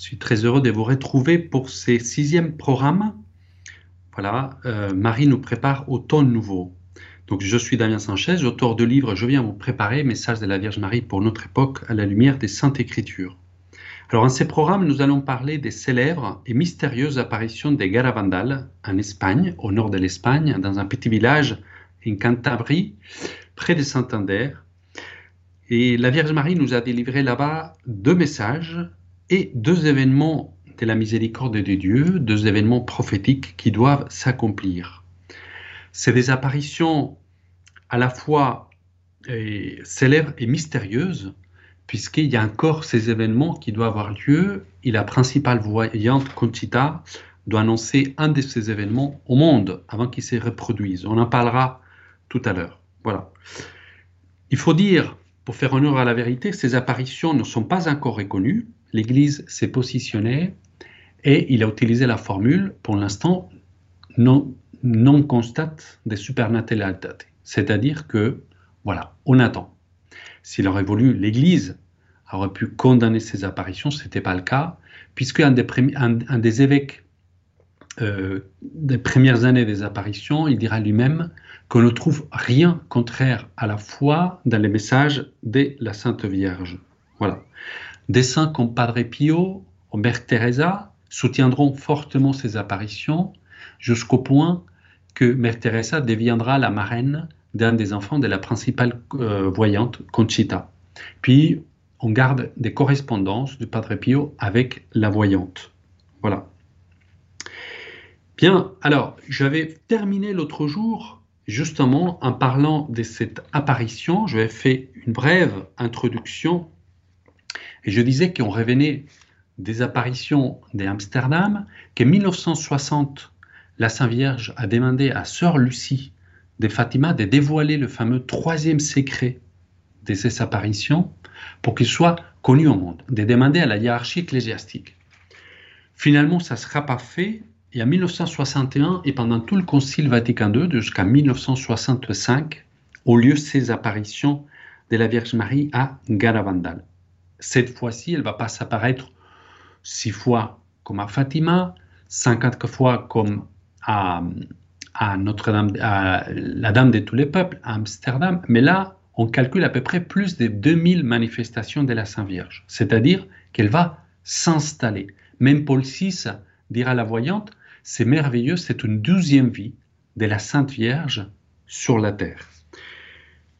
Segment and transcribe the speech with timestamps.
[0.00, 3.12] Je suis très heureux de vous retrouver pour ce sixième programme.
[4.14, 6.74] Voilà, euh, Marie nous prépare au temps nouveau.
[7.26, 10.56] Donc, je suis Damien Sanchez, auteur de livre Je viens vous préparer, message de la
[10.56, 13.36] Vierge Marie pour notre époque à la lumière des Saintes Écritures.
[14.08, 18.96] Alors, en ces programmes, nous allons parler des célèbres et mystérieuses apparitions des Garavandal en
[18.96, 21.58] Espagne, au nord de l'Espagne, dans un petit village
[22.06, 22.94] en Cantabrie,
[23.54, 24.52] près de Santander.
[25.68, 28.78] Et la Vierge Marie nous a délivré là-bas deux messages
[29.30, 35.04] et deux événements de la miséricorde de Dieu, deux événements prophétiques qui doivent s'accomplir.
[35.92, 37.16] C'est des apparitions
[37.88, 38.70] à la fois
[39.28, 41.34] euh, célèbres et mystérieuses,
[41.86, 47.02] puisqu'il y a encore ces événements qui doivent avoir lieu, et la principale voyante, Conchita,
[47.46, 51.04] doit annoncer un de ces événements au monde avant qu'il se reproduise.
[51.06, 51.82] On en parlera
[52.28, 52.80] tout à l'heure.
[53.02, 53.30] Voilà.
[54.50, 58.16] Il faut dire, pour faire honneur à la vérité, ces apparitions ne sont pas encore
[58.16, 60.54] reconnues, l'Église s'est positionnée
[61.24, 63.50] et il a utilisé la formule, pour l'instant,
[64.16, 67.26] non, non constate des supernatalités.
[67.44, 68.42] C'est-à-dire que,
[68.84, 69.74] voilà, on attend.
[70.42, 71.78] S'il aurait voulu, l'Église
[72.32, 74.78] aurait pu condamner ces apparitions, ce n'était pas le cas,
[75.14, 75.66] puisque un des,
[75.96, 77.04] un, des évêques
[78.00, 81.30] euh, des premières années des apparitions, il dira lui-même
[81.68, 86.78] qu'on ne trouve rien contraire à la foi dans les messages de la Sainte Vierge.
[87.18, 87.42] Voilà.
[88.10, 93.32] Des comme Padre Pio Mère Teresa soutiendront fortement ces apparitions
[93.78, 94.64] jusqu'au point
[95.14, 100.72] que Mère Teresa deviendra la marraine d'un des enfants de la principale euh, voyante, Conchita.
[101.22, 101.62] Puis,
[102.00, 105.70] on garde des correspondances du Padre Pio avec la voyante.
[106.20, 106.48] Voilà.
[108.36, 114.26] Bien, alors, j'avais terminé l'autre jour justement en parlant de cette apparition.
[114.26, 116.66] Je vais fait une brève introduction
[117.84, 119.04] et je disais qu'on revenait
[119.58, 123.32] des apparitions d'Amsterdam, qu'en 1960,
[123.78, 126.12] la Sainte Vierge a demandé à Sœur Lucie
[126.58, 129.38] de Fatima de dévoiler le fameux troisième secret
[130.04, 131.10] de ces apparitions
[131.62, 134.96] pour qu'il soit connu au monde, de demander à la hiérarchie ecclésiastique.
[135.94, 137.42] Finalement, ça ne sera pas fait.
[137.72, 142.64] Et en 1961, et pendant tout le Concile Vatican II, jusqu'à 1965,
[143.06, 144.44] ont lieu ces apparitions
[144.90, 146.82] de la Vierge Marie à Garavandal.
[147.40, 149.10] Cette fois-ci, elle va pas s'apparaître
[149.82, 151.74] six fois comme à Fatima,
[152.08, 153.46] 50 fois comme
[153.82, 154.22] à,
[155.18, 159.68] Notre-Dame, à la Dame de tous les peuples, à Amsterdam, mais là, on calcule à
[159.68, 165.08] peu près plus de 2000 manifestations de la Sainte Vierge, c'est-à-dire qu'elle va s'installer.
[165.38, 166.24] Même Paul VI
[166.70, 167.52] dira à la voyante,
[167.82, 169.74] c'est merveilleux, c'est une douzième vie
[170.16, 171.26] de la Sainte Vierge
[171.66, 172.48] sur la terre.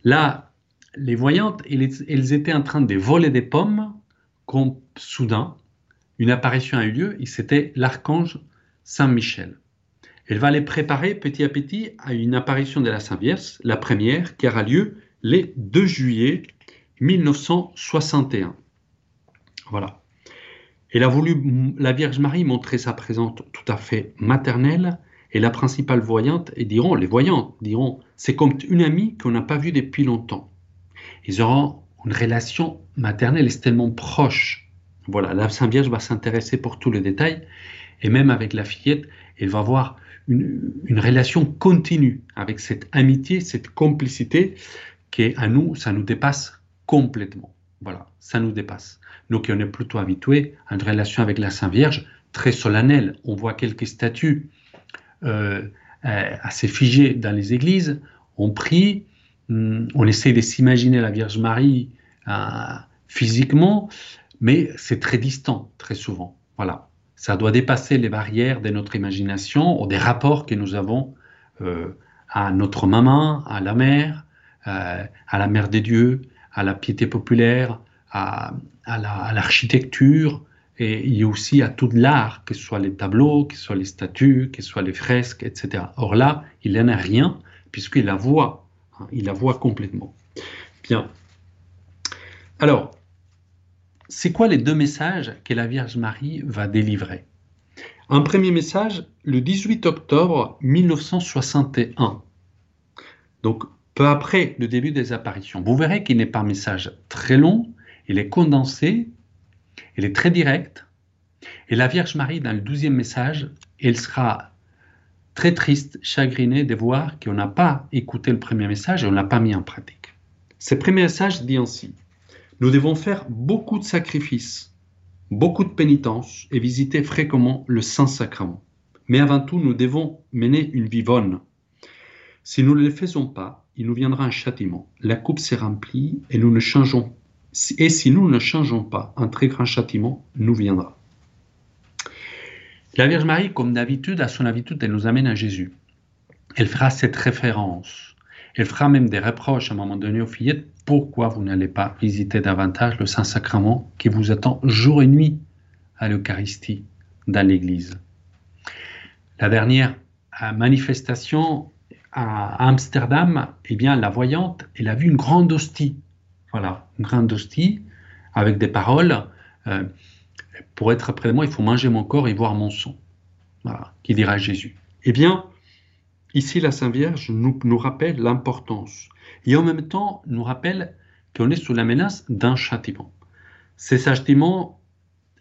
[0.05, 0.50] Là,
[0.97, 3.95] les voyantes, elles étaient en train de voler des pommes
[4.47, 5.57] quand soudain,
[6.19, 8.41] une apparition a eu lieu et c'était l'archange
[8.83, 9.59] Saint Michel.
[10.27, 13.77] Elle va les préparer petit à petit à une apparition de la Sainte Vierge, la
[13.77, 16.43] première, qui aura lieu le 2 juillet
[17.01, 18.55] 1961.
[19.71, 20.03] Voilà.
[20.93, 24.99] Elle a voulu, la Vierge Marie, montrer sa présence tout à fait maternelle,
[25.33, 29.43] et la principale voyante, et diront, les voyantes diront, c'est comme une amie qu'on n'a
[29.43, 30.50] pas vue depuis longtemps
[31.31, 34.69] ils auront une relation maternelle extrêmement proche.
[35.07, 37.43] Voilà, la Sainte Vierge va s'intéresser pour tous les détails,
[38.03, 39.05] et même avec la fillette,
[39.39, 39.97] elle va avoir
[40.27, 44.55] une, relation continue avec cette amitié, cette complicité
[45.13, 47.55] qui, à nous, ça nous dépasse complètement.
[47.81, 49.01] Voilà, ça nous dépasse.
[49.31, 53.17] Nous qui on est plutôt habitués à une relation avec la Sainte Vierge très solennelle,
[53.25, 54.49] on voit quelques statues
[55.23, 55.63] euh,
[56.05, 58.01] euh, assez figées dans les églises,
[58.37, 59.05] on prie,
[59.51, 61.91] on essaie de s'imaginer la Vierge Marie
[62.29, 62.33] euh,
[63.09, 63.89] physiquement,
[64.41, 66.37] mais c'est très distant, très souvent.
[66.57, 66.89] Voilà.
[67.17, 71.15] Ça doit dépasser les barrières de notre imagination ou des rapports que nous avons
[71.61, 74.25] euh, à notre maman, à la mère,
[74.67, 76.23] euh, à la mère des dieux,
[76.53, 78.55] à la piété populaire, à,
[78.87, 80.43] l'architecture,
[80.79, 84.51] et, aussi à tout l'art, que ce soit les tableaux, que ce soit les statues,
[84.53, 85.85] que ce soit les fresques, etc.
[85.97, 87.39] Or là, il n'en a rien,
[87.71, 88.67] puisqu'il la voit
[89.13, 90.15] il la voit complètement.
[90.83, 91.11] Bien.
[92.59, 92.91] Alors,
[94.09, 97.25] c'est quoi les deux messages que la Vierge Marie va délivrer?
[98.09, 102.23] Un premier message, le 18 octobre 1961.
[103.43, 103.65] Donc,
[103.95, 105.63] peu après le début des apparitions.
[105.63, 107.73] Vous verrez qu'il n'est pas un message très long,
[108.09, 109.09] il est condensé,
[109.97, 110.87] il est très direct.
[111.69, 113.51] Et la Vierge Marie, dans le douzième message,
[113.81, 114.50] elle sera
[115.35, 119.17] très triste, chagriné de voir qu'on n'a pas écouté le premier message et on ne
[119.17, 120.15] l'a pas mis en pratique.
[120.59, 121.95] Ce premier message dit ainsi,
[122.61, 124.75] nous devons faire beaucoup de sacrifices,
[125.31, 128.63] beaucoup de pénitence et visiter fréquemment le Saint-Sacrement.
[129.09, 131.41] Mais avant tout, nous devons mener une vie bonne.
[132.45, 134.91] Si nous ne le faisons pas, il nous viendra un châtiment.
[135.01, 137.15] La coupe s'est remplie et nous ne changeons.
[137.79, 141.00] Et si nous ne changeons pas, un très grand châtiment nous viendra.
[142.97, 145.73] La Vierge Marie, comme d'habitude, à son habitude, elle nous amène à Jésus.
[146.57, 148.17] Elle fera cette référence.
[148.57, 150.67] Elle fera même des reproches à un moment donné aux fillettes.
[150.85, 155.39] Pourquoi vous n'allez pas visiter davantage le Saint-Sacrement qui vous attend jour et nuit
[155.99, 156.85] à l'Eucharistie
[157.29, 157.97] dans l'Église?
[159.39, 159.95] La dernière
[160.57, 161.71] manifestation
[162.11, 165.97] à Amsterdam, eh bien, la voyante, elle a vu une grande hostie.
[166.51, 167.83] Voilà, une grande hostie
[168.35, 169.27] avec des paroles.
[169.69, 169.85] Euh,
[170.75, 172.97] pour être près de moi, il faut manger mon corps et boire mon sang.
[173.65, 174.77] Voilà, qui dira Jésus.
[175.05, 175.45] Eh bien,
[176.35, 179.09] ici, la Sainte Vierge nous, nous rappelle l'importance
[179.45, 180.95] et en même temps nous rappelle
[181.37, 183.13] qu'on est sous la menace d'un châtiment.
[183.77, 184.81] Ces châtiments,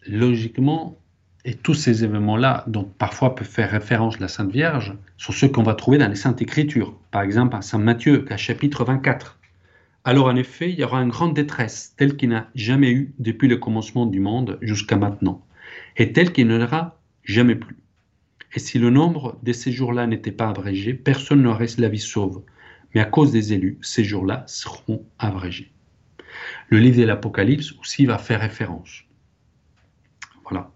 [0.06, 0.96] logiquement,
[1.44, 5.62] et tous ces événements-là, dont parfois peut faire référence la Sainte Vierge, sont ceux qu'on
[5.62, 6.94] va trouver dans les Saintes Écritures.
[7.10, 9.39] Par exemple, à Saint Matthieu, chapitre 24.
[10.04, 13.48] Alors en effet, il y aura une grande détresse, telle qu'il n'a jamais eu depuis
[13.48, 15.44] le commencement du monde jusqu'à maintenant,
[15.96, 17.76] et telle qu'il n'y aura jamais plus.
[18.54, 22.42] Et si le nombre de ces jours-là n'était pas abrégé, personne n'aurait la vie sauve.
[22.94, 25.70] Mais à cause des élus, ces jours-là seront abrégés.
[26.68, 29.04] Le livre de l'Apocalypse aussi va faire référence.
[30.42, 30.72] Voilà.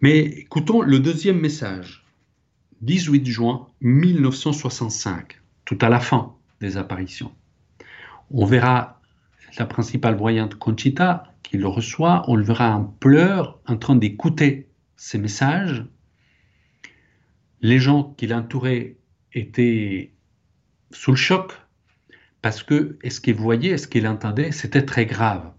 [0.00, 2.04] Mais écoutons le deuxième message.
[2.82, 7.32] 18 juin 1965, tout à la fin des apparitions.
[8.30, 9.00] On verra
[9.58, 14.68] la principale voyante Conchita qui le reçoit, on le verra en pleurs, en train d'écouter
[14.96, 15.84] ces messages.
[17.60, 18.96] Les gens qui l'entouraient
[19.32, 20.12] étaient
[20.90, 21.52] sous le choc
[22.42, 25.52] parce que est-ce qu'ils voyaient, est-ce qu'ils entendaient, c'était très grave.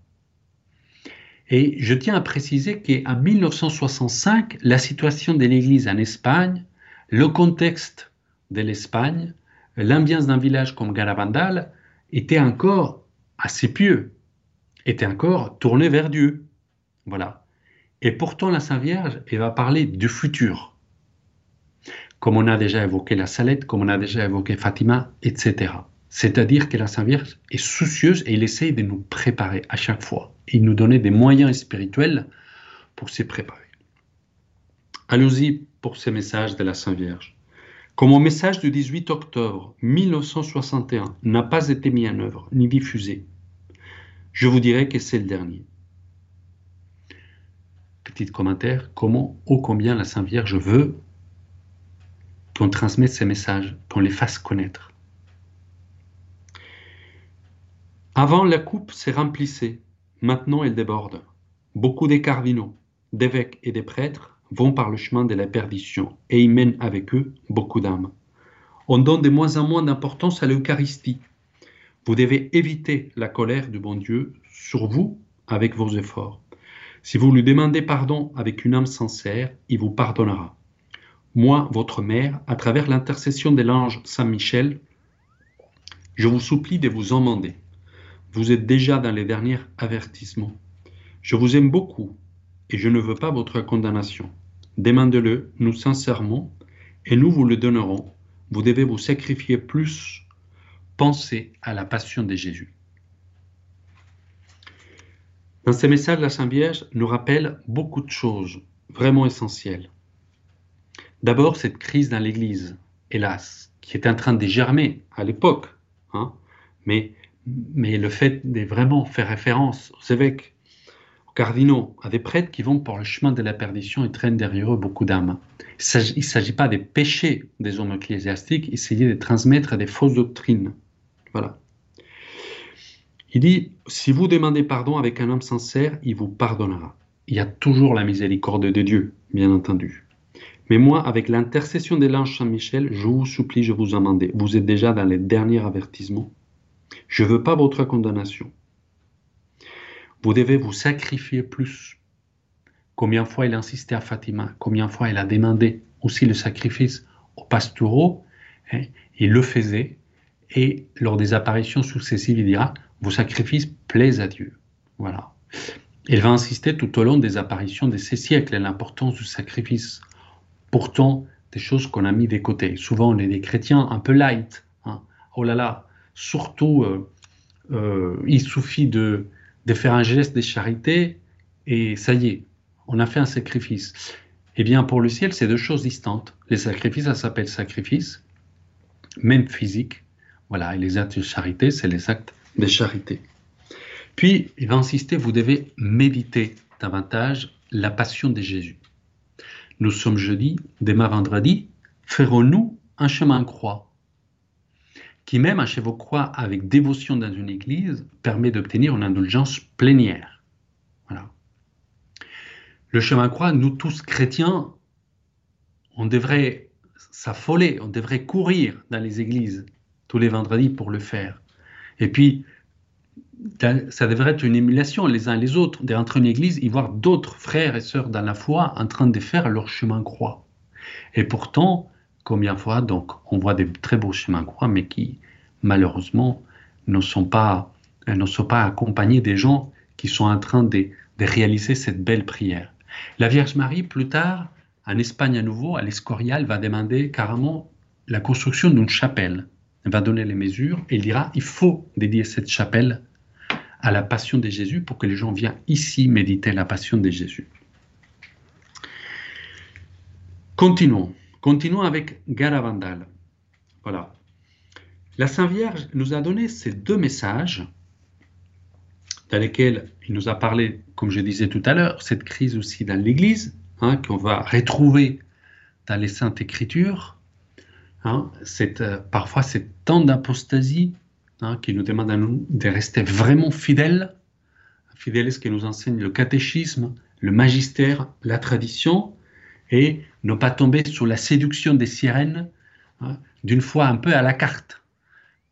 [1.50, 6.64] Et je tiens à préciser qu'en 1965, la situation de l'Église en Espagne,
[7.10, 8.12] le contexte
[8.52, 9.34] de l'Espagne,
[9.76, 11.72] l'ambiance d'un village comme Garabandal
[12.12, 13.06] était encore
[13.38, 14.14] assez pieux,
[14.86, 16.46] était encore tourné vers Dieu.
[17.06, 17.46] Voilà.
[18.02, 20.76] Et pourtant, la Sainte Vierge, elle va parler du futur.
[22.20, 25.74] Comme on a déjà évoqué la Salette, comme on a déjà évoqué Fatima, etc.
[26.10, 30.04] C'est-à-dire que la Sainte Vierge est soucieuse et elle essaye de nous préparer à chaque
[30.04, 32.26] fois et nous donner des moyens spirituels
[32.96, 33.62] pour s'y préparer.
[35.08, 37.39] Allons-y pour ces messages de la Sainte Vierge.
[38.00, 43.28] Comme mon message du 18 octobre 1961 n'a pas été mis en œuvre ni diffusé,
[44.32, 45.66] je vous dirai que c'est le dernier.
[48.06, 50.98] Petit commentaire, comment, ô combien la Sainte Vierge veut
[52.58, 54.94] qu'on transmette ces messages, qu'on les fasse connaître.
[58.16, 59.82] Avant, la coupe s'est remplissée,
[60.22, 61.22] maintenant elle déborde.
[61.76, 62.78] Beaucoup des cardinaux,
[63.12, 67.14] d'évêques et des prêtres vont par le chemin de la perdition et y mènent avec
[67.14, 68.12] eux beaucoup d'âmes.
[68.88, 71.20] On donne de moins en moins d'importance à l'Eucharistie.
[72.06, 76.42] Vous devez éviter la colère du bon Dieu sur vous avec vos efforts.
[77.04, 80.58] Si vous lui demandez pardon avec une âme sincère, il vous pardonnera.
[81.36, 84.80] Moi, votre mère, à travers l'intercession de l'ange Saint Michel,
[86.16, 87.56] je vous supplie de vous emmander.
[88.34, 90.58] Vous êtes déjà dans les derniers avertissements.
[91.22, 92.18] Je vous aime beaucoup
[92.70, 94.30] et je ne veux pas votre condamnation.
[94.80, 96.56] Demandez-le, nous sincèrement,
[97.06, 98.14] et nous vous le donnerons.
[98.50, 100.26] Vous devez vous sacrifier plus.
[100.96, 102.74] Pensez à la passion de Jésus.
[105.66, 109.90] Dans ces messages, la Sainte Vierge nous rappelle beaucoup de choses vraiment essentielles.
[111.24, 112.78] D'abord, cette crise dans l'Église,
[113.12, 115.68] hélas, qui est en train de germer à l'époque,
[116.14, 116.32] hein,
[116.86, 120.56] mais, mais le fait de vraiment faire référence aux évêques,
[121.40, 124.74] cardinaux, à des prêtres qui vont pour le chemin de la perdition et traînent derrière
[124.74, 125.38] eux beaucoup d'âmes.
[125.96, 130.74] Il ne s'agit pas des péchés des hommes ecclésiastiques, s'agit de transmettre des fausses doctrines.
[131.32, 131.58] Voilà.
[133.34, 136.98] Il dit, si vous demandez pardon avec un homme sincère, il vous pardonnera.
[137.28, 140.06] Il y a toujours la miséricorde de Dieu, bien entendu.
[140.70, 144.26] Mais moi, avec l'intercession de l'ange Saint-Michel, je vous supplie, je vous amende.
[144.34, 146.34] Vous êtes déjà dans les derniers avertissements.
[147.08, 148.52] Je ne veux pas votre condamnation.
[150.22, 151.98] Vous devez vous sacrifier plus.
[152.96, 156.26] Combien de fois il a insisté à Fatima, combien de fois il a demandé aussi
[156.26, 157.06] le sacrifice
[157.38, 158.26] aux pastoraux,
[158.74, 158.82] hein,
[159.18, 159.98] il le faisait,
[160.52, 164.58] et lors des apparitions successives, il dira, vos sacrifices plaisent à Dieu.
[164.98, 165.32] Voilà.
[166.08, 170.02] Il va insister tout au long des apparitions de ces siècles l'importance du sacrifice.
[170.72, 172.76] Pourtant, des choses qu'on a mis de côté.
[172.76, 174.66] Souvent, on est des chrétiens un peu light.
[174.86, 175.02] Hein.
[175.36, 177.10] Oh là là, surtout, euh,
[177.72, 179.28] euh, il suffit de,
[179.70, 181.20] de faire un geste de charité
[181.68, 182.44] et ça y est,
[182.88, 183.94] on a fait un sacrifice.
[184.58, 186.34] Eh bien, pour le ciel, c'est deux choses distantes.
[186.50, 188.24] Les sacrifices, ça s'appelle sacrifice,
[189.22, 190.04] même physique.
[190.50, 193.22] Voilà, et les actes de charité, c'est les actes de charité.
[194.16, 198.78] Puis, il va insister, vous devez méditer davantage la passion de Jésus.
[199.80, 201.68] Nous sommes jeudi, demain vendredi,
[202.08, 203.89] ferons-nous un chemin croix?
[205.30, 210.44] Qui même chez vos croix avec dévotion dans une église permet d'obtenir une indulgence plénière.
[211.08, 211.30] Voilà.
[212.90, 214.74] Le chemin croix, nous tous chrétiens,
[215.98, 216.72] on devrait
[217.12, 219.68] s'affoler, on devrait courir dans les églises
[220.08, 221.40] tous les vendredis pour le faire.
[222.00, 222.44] Et puis,
[223.92, 227.36] ça devrait être une émulation les uns les autres, d'entrer en église et voir d'autres
[227.36, 230.48] frères et sœurs dans la foi en train de faire leur chemin croix.
[231.14, 231.92] Et pourtant,
[232.24, 235.20] combien de fois, donc, on voit des très beaux chemins croix, mais qui,
[235.64, 236.42] malheureusement,
[236.88, 237.74] ne sont pas,
[238.08, 242.26] ne sont pas accompagnés des gens qui sont en train de, de réaliser cette belle
[242.26, 242.74] prière.
[243.18, 244.50] La Vierge Marie, plus tard,
[244.86, 247.70] en Espagne à nouveau, à l'Escorial, va demander carrément
[248.08, 249.48] la construction d'une chapelle.
[249.86, 253.04] Elle va donner les mesures et il dira il faut dédier cette chapelle
[253.82, 257.10] à la passion de Jésus pour que les gens viennent ici méditer la passion de
[257.10, 257.48] Jésus.
[260.56, 261.14] Continuons.
[261.42, 263.08] Continuons avec Garavandal.
[263.84, 264.12] Voilà.
[265.18, 267.66] La Sainte Vierge nous a donné ces deux messages
[269.30, 272.84] dans lesquels il nous a parlé, comme je disais tout à l'heure, cette crise aussi
[272.84, 275.20] dans l'Église, hein, qu'on va retrouver
[275.88, 277.18] dans les Saintes Écritures,
[278.04, 278.32] hein,
[278.62, 280.94] euh, parfois cette temps d'apostasie
[281.42, 284.14] hein, qui nous demande à nous de rester vraiment fidèles,
[284.96, 289.14] fidèles à ce que nous enseigne le catéchisme, le magistère, la tradition,
[289.72, 292.50] et ne pas tomber sous la séduction des sirènes
[293.02, 294.82] hein, d'une foi un peu à la carte,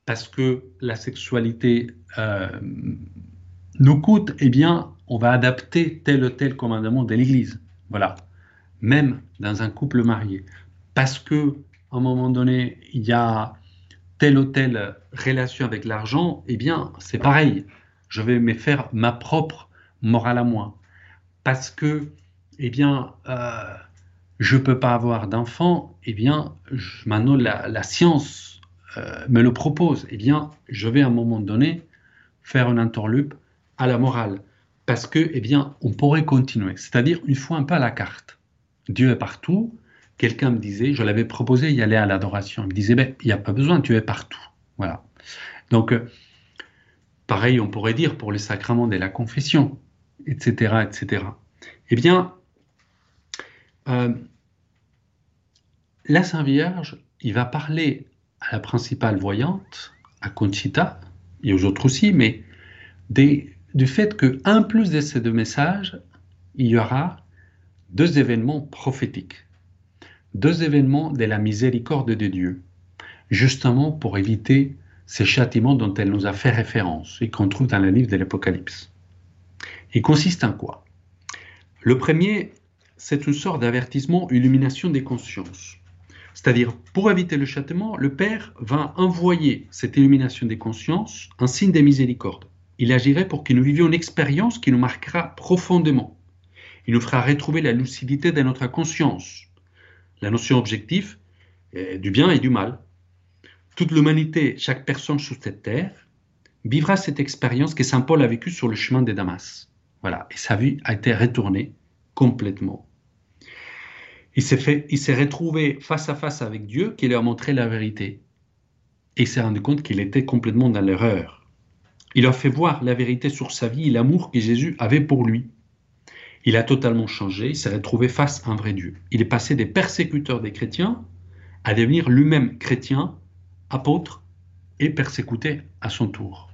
[0.05, 2.49] parce que la sexualité euh,
[3.79, 7.59] nous coûte, eh bien, on va adapter tel ou tel commandement de l'Église.
[7.89, 8.15] Voilà.
[8.81, 10.45] Même dans un couple marié.
[10.93, 11.55] Parce que,
[11.91, 13.53] à un moment donné, il y a
[14.17, 17.65] telle ou telle relation avec l'argent, eh bien, c'est pareil.
[18.09, 19.69] Je vais me faire ma propre
[20.01, 20.77] morale à moi.
[21.43, 22.11] Parce que,
[22.59, 23.75] eh bien, euh,
[24.39, 26.55] je ne peux pas avoir d'enfant, eh bien,
[27.05, 28.61] maintenant la, la science
[28.97, 30.07] euh, me le propose.
[30.09, 31.83] Eh bien, je vais à un moment donné
[32.41, 33.33] faire une entourloupe
[33.77, 34.41] à la morale.
[34.85, 36.77] Parce que, eh bien, on pourrait continuer.
[36.77, 38.39] C'est-à-dire, une fois un peu à la carte.
[38.87, 39.77] Dieu est partout.
[40.17, 42.63] Quelqu'un me disait, je l'avais proposé, y aller à l'adoration.
[42.63, 44.39] Il me disait, ben, il n'y a pas besoin, Dieu est partout.
[44.77, 45.03] Voilà.
[45.69, 46.09] Donc, euh,
[47.27, 49.77] pareil, on pourrait dire pour les sacrements de la confession,
[50.25, 51.25] etc., etc.
[51.89, 52.33] Eh bien,
[53.87, 54.13] euh,
[56.05, 58.07] la Sainte Vierge, il va parler
[58.39, 60.99] à la principale voyante, à Conchita,
[61.43, 62.43] et aux autres aussi, mais
[63.09, 65.99] du fait que, en plus de ces deux messages,
[66.55, 67.17] il y aura
[67.89, 69.45] deux événements prophétiques,
[70.33, 72.61] deux événements de la miséricorde de Dieu,
[73.29, 74.75] justement pour éviter
[75.05, 78.17] ces châtiments dont elle nous a fait référence et qu'on trouve dans le livre de
[78.17, 78.91] l'Apocalypse.
[79.93, 80.83] Il consiste en quoi?
[81.81, 82.51] Le premier
[82.97, 85.77] c'est une sorte d'avertissement, illumination des consciences.
[86.33, 91.71] C'est-à-dire, pour éviter le châtiment, le Père va envoyer cette illumination des consciences, un signe
[91.71, 92.45] de miséricorde.
[92.79, 96.19] Il agirait pour que nous vivions une expérience qui nous marquera profondément.
[96.85, 99.45] Il nous fera retrouver la lucidité de notre conscience,
[100.21, 101.17] la notion objective
[101.73, 102.79] du bien et du mal.
[103.75, 106.07] Toute l'humanité, chaque personne sur cette terre,
[106.65, 109.69] vivra cette expérience que Saint Paul a vécue sur le chemin de Damas.
[110.01, 111.73] Voilà, et sa vie a été retournée
[112.13, 112.86] complètement
[114.37, 118.21] il s'est retrouvé face à face avec Dieu qui lui a montré la vérité.
[119.15, 121.47] Et il s'est rendu compte qu'il était complètement dans l'erreur.
[122.13, 125.25] Il a fait voir la vérité sur sa vie et l'amour que Jésus avait pour
[125.25, 125.49] lui.
[126.45, 128.93] Il a totalement changé, il s'est retrouvé face à un vrai Dieu.
[129.11, 131.03] Il est passé des persécuteurs des chrétiens
[131.63, 133.15] à devenir lui-même chrétien,
[133.71, 134.21] apôtre
[134.79, 136.51] et persécuté à son tour.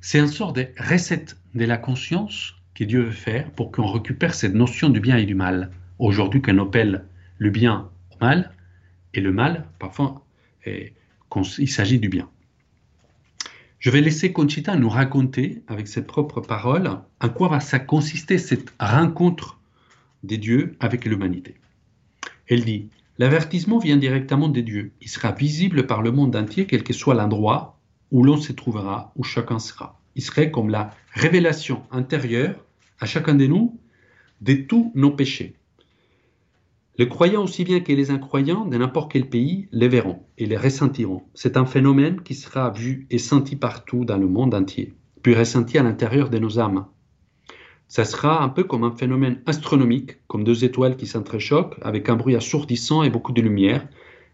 [0.00, 4.34] C'est un sort de recette de la conscience que Dieu veut faire pour qu'on récupère
[4.34, 7.04] cette notion du bien et du mal aujourd'hui qu'on appelle
[7.38, 8.52] le bien au mal,
[9.14, 10.24] et le mal, parfois,
[10.66, 12.28] il s'agit du bien.
[13.78, 16.90] Je vais laisser Conchita nous raconter, avec ses propres paroles,
[17.20, 19.58] en quoi va ça consister cette rencontre
[20.24, 21.54] des dieux avec l'humanité.
[22.48, 22.88] Elle dit
[23.18, 24.92] L'avertissement vient directement des dieux.
[25.00, 27.78] Il sera visible par le monde entier, quel que soit l'endroit
[28.10, 30.00] où l'on se trouvera, où chacun sera.
[30.14, 32.64] Il serait comme la révélation intérieure
[33.00, 33.78] à chacun de nous
[34.40, 35.56] de tous nos péchés.
[36.98, 40.56] Les croyants aussi bien que les incroyants de n'importe quel pays les verront et les
[40.56, 41.22] ressentiront.
[41.32, 45.78] C'est un phénomène qui sera vu et senti partout dans le monde entier, puis ressenti
[45.78, 46.86] à l'intérieur de nos âmes.
[47.86, 52.16] Ça sera un peu comme un phénomène astronomique, comme deux étoiles qui s'entrechoquent avec un
[52.16, 53.86] bruit assourdissant et beaucoup de lumière.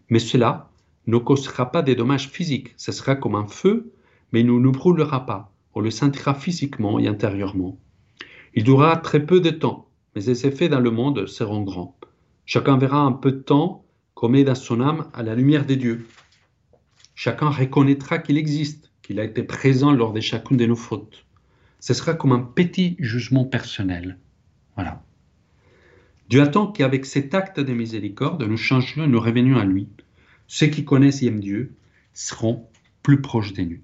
[0.09, 0.71] Mais cela
[1.05, 2.73] ne causera pas des dommages physiques.
[2.77, 3.93] Ce sera comme un feu,
[4.31, 5.53] mais il ne nous brûlera pas.
[5.75, 7.77] On le sentira physiquement et intérieurement.
[8.55, 11.95] Il durera très peu de temps, mais ses effets dans le monde seront grands.
[12.45, 15.75] Chacun verra un peu de temps comme est dans son âme à la lumière des
[15.75, 16.07] dieux.
[17.15, 21.25] Chacun reconnaîtra qu'il existe, qu'il a été présent lors de chacune de nos fautes
[21.85, 24.17] ce sera comme un petit jugement personnel.
[24.73, 25.03] Voilà.
[26.29, 29.87] Dieu attend qu'avec cet acte de miséricorde, nous changions et nous revenions à lui.
[30.47, 31.75] Ceux qui connaissent et aiment Dieu
[32.15, 32.67] seront
[33.03, 33.79] plus proches de nous.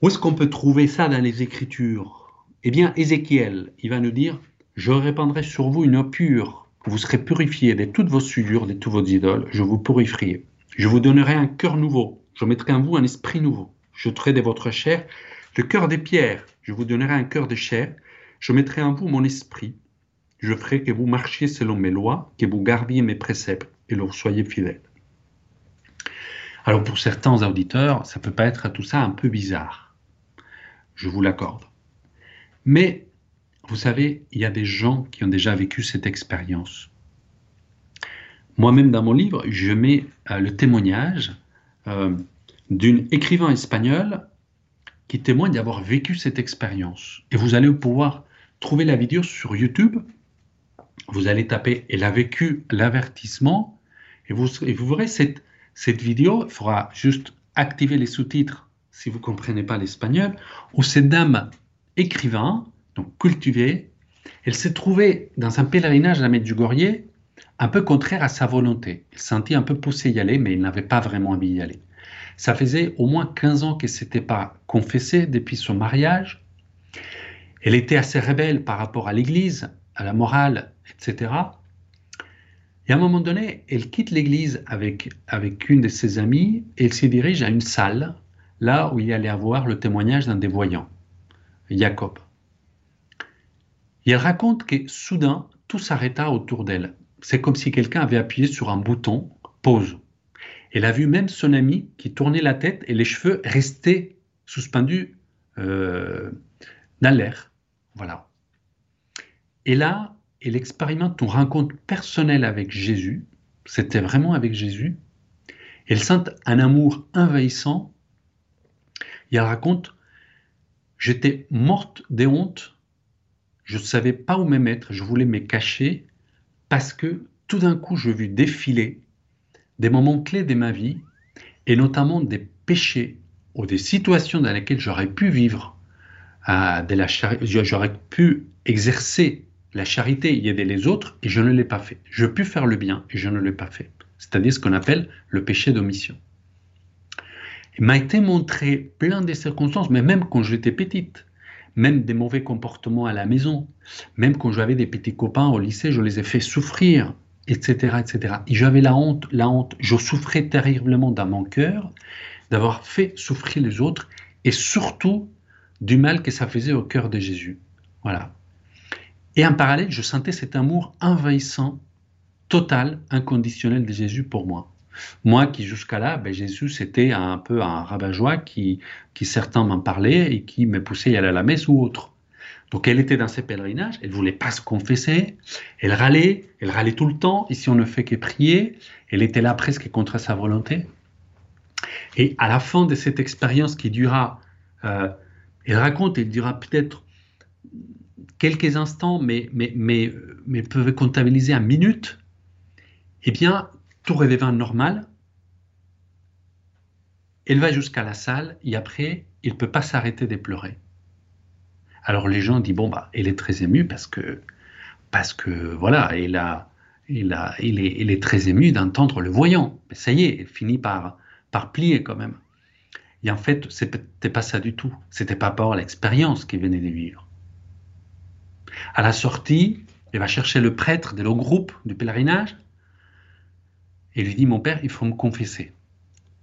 [0.00, 2.46] Où est-ce qu'on peut trouver ça dans les Écritures?
[2.64, 4.40] Eh bien, Ézéchiel, il va nous dire
[4.78, 8.74] Je répandrai sur vous une eau pure, vous serez purifiés de toutes vos souillures, de
[8.74, 10.44] tous vos idoles, je vous purifierai.
[10.76, 13.74] Je vous donnerai un cœur nouveau, je mettrai en vous un esprit nouveau.
[13.92, 15.04] Je traiterai de votre chair
[15.56, 17.92] le cœur des pierres, je vous donnerai un cœur de chair,
[18.38, 19.74] je mettrai en vous mon esprit,
[20.38, 24.14] je ferai que vous marchiez selon mes lois, que vous gardiez mes préceptes et leur
[24.14, 24.82] soyez fidèles.
[26.64, 29.96] Alors pour certains auditeurs, ça peut pas être tout ça un peu bizarre.
[30.94, 31.64] Je vous l'accorde.
[32.64, 33.07] Mais
[33.68, 36.90] vous savez, il y a des gens qui ont déjà vécu cette expérience.
[38.56, 41.36] Moi-même, dans mon livre, je mets euh, le témoignage
[41.86, 42.16] euh,
[42.70, 44.26] d'une écrivain espagnole
[45.06, 47.22] qui témoigne d'avoir vécu cette expérience.
[47.30, 48.24] Et vous allez pouvoir
[48.60, 49.98] trouver la vidéo sur YouTube.
[51.08, 53.80] Vous allez taper «Elle a vécu l'avertissement»
[54.28, 54.46] et vous,
[54.86, 55.42] verrez cette,
[55.74, 56.44] cette vidéo.
[56.46, 60.34] Il faudra juste activer les sous-titres si vous ne comprenez pas l'espagnol,
[60.74, 61.50] où cette dame
[61.96, 62.66] écrivain,
[63.18, 63.90] cultivée,
[64.44, 67.00] elle s'est trouvée dans un pèlerinage à la Medjugorje
[67.58, 69.04] un peu contraire à sa volonté.
[69.12, 71.80] Elle sentit un peu poussé y aller, mais il n'avait pas vraiment envie d'y aller.
[72.36, 76.44] Ça faisait au moins 15 ans qu'elle ne s'était pas confessée depuis son mariage.
[77.62, 81.32] Elle était assez rebelle par rapport à l'Église, à la morale, etc.
[82.86, 86.86] Et à un moment donné, elle quitte l'Église avec, avec une de ses amies et
[86.86, 88.14] elle se dirige à une salle,
[88.60, 90.88] là où il allait avoir le témoignage d'un des voyants,
[91.70, 92.18] Jacob.
[94.08, 96.94] Et elle raconte que soudain, tout s'arrêta autour d'elle.
[97.20, 99.98] C'est comme si quelqu'un avait appuyé sur un bouton, pause.
[100.72, 104.16] Elle a vu même son ami qui tournait la tête et les cheveux restaient
[104.46, 105.18] suspendus
[105.58, 106.30] euh,
[107.02, 107.52] dans l'air.
[107.96, 108.30] Voilà.
[109.66, 113.26] Et là, elle expérimente une rencontre personnelle avec Jésus.
[113.66, 114.96] C'était vraiment avec Jésus.
[115.86, 117.92] Elle sent un amour envahissant.
[119.32, 119.94] Et elle raconte
[120.96, 122.77] J'étais morte de honte.
[123.68, 124.94] Je ne savais pas où me mettre.
[124.94, 126.06] Je voulais me cacher
[126.70, 129.02] parce que tout d'un coup, je vis défiler
[129.78, 130.96] des moments clés de ma vie,
[131.66, 133.18] et notamment des péchés
[133.54, 135.78] ou des situations dans lesquelles j'aurais pu vivre,
[136.48, 137.06] euh,
[137.42, 141.98] j'aurais pu exercer la charité et aider les autres, et je ne l'ai pas fait.
[142.04, 143.90] Je pu faire le bien, et je ne l'ai pas fait.
[144.16, 146.16] C'est-à-dire ce qu'on appelle le péché d'omission.
[147.78, 151.26] Il m'a été montré plein de circonstances, mais même quand j'étais petite,
[151.78, 153.66] même des mauvais comportements à la maison,
[154.16, 157.14] même quand j'avais des petits copains au lycée, je les ai fait souffrir
[157.48, 158.34] etc., etc.
[158.46, 161.90] Et j'avais la honte, la honte, je souffrais terriblement dans mon cœur
[162.50, 164.08] d'avoir fait souffrir les autres
[164.44, 165.28] et surtout
[165.80, 167.58] du mal que ça faisait au cœur de Jésus.
[168.02, 168.32] Voilà.
[169.36, 171.80] Et en parallèle, je sentais cet amour envahissant,
[172.48, 174.72] total, inconditionnel de Jésus pour moi.
[175.24, 178.80] Moi qui jusqu'à là, ben Jésus c'était un peu un rabat-joie qui,
[179.14, 182.12] qui certains m'en parlaient et qui me poussait à aller à la messe ou autre.
[182.70, 185.36] Donc elle était dans ses pèlerinages, elle voulait pas se confesser,
[185.80, 188.78] elle râlait, elle râlait tout le temps, ici on ne fait que prier,
[189.10, 190.86] elle était là presque contre sa volonté.
[192.16, 194.40] Et à la fin de cette expérience qui dura,
[194.84, 195.08] euh,
[195.64, 197.04] elle raconte, elle dura peut-être
[198.38, 200.12] quelques instants, mais, mais, mais,
[200.94, 202.18] comptabiliser en minutes,
[203.24, 203.68] eh bien,
[204.08, 205.06] tout redevint normal.
[207.44, 210.78] Elle va jusqu'à la salle et après, il ne peut pas s'arrêter de pleurer.
[212.04, 214.40] Alors les gens disent bon bah elle est très émue parce que
[215.10, 216.70] parce que voilà elle a
[217.10, 219.78] il, a, il, est, il est très ému d'entendre le voyant.
[219.90, 221.18] Mais ça y est, elle finit par,
[221.50, 222.36] par plier quand même.
[223.24, 224.94] Et en fait, c'était pas ça du tout.
[225.10, 227.26] C'était pas par l'expérience qu'il venait de vivre.
[228.94, 232.56] À la sortie, elle va chercher le prêtre de leur groupe du pèlerinage
[234.18, 235.72] et lui dit Mon père, il faut me confesser.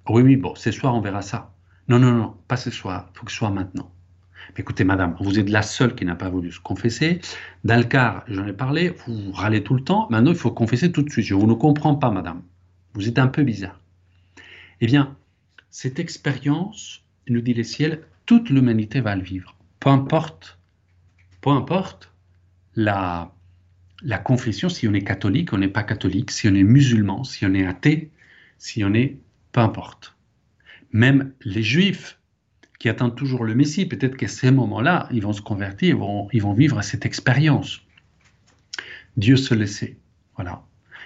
[0.09, 1.53] Oui, oui, bon, ce soir, on verra ça.
[1.87, 3.91] Non, non, non, pas ce soir, il faut que ce soit maintenant.
[4.57, 7.21] Écoutez, madame, vous êtes la seule qui n'a pas voulu se confesser.
[7.63, 10.07] Dans le cas, j'en ai parlé, vous râlez tout le temps.
[10.09, 11.25] Maintenant, il faut confesser tout de suite.
[11.25, 12.41] Je vous ne comprends pas, madame.
[12.93, 13.79] Vous êtes un peu bizarre.
[14.81, 15.15] Eh bien,
[15.69, 19.55] cette expérience, nous dit les ciels, toute l'humanité va le vivre.
[19.79, 20.57] Peu importe
[21.45, 22.11] peu importe
[22.73, 23.31] la,
[24.03, 27.45] la confession, si on est catholique, on n'est pas catholique, si on est musulman, si
[27.45, 28.11] on est athée,
[28.57, 29.17] si on est...
[29.51, 30.15] peu importe.
[30.91, 32.19] Même les juifs
[32.79, 36.27] qui attendent toujours le Messie, peut-être qu'à ces moments-là, ils vont se convertir, ils vont,
[36.33, 37.81] ils vont vivre cette expérience.
[39.17, 39.97] Dieu se laissait.
[40.35, 40.63] Voilà.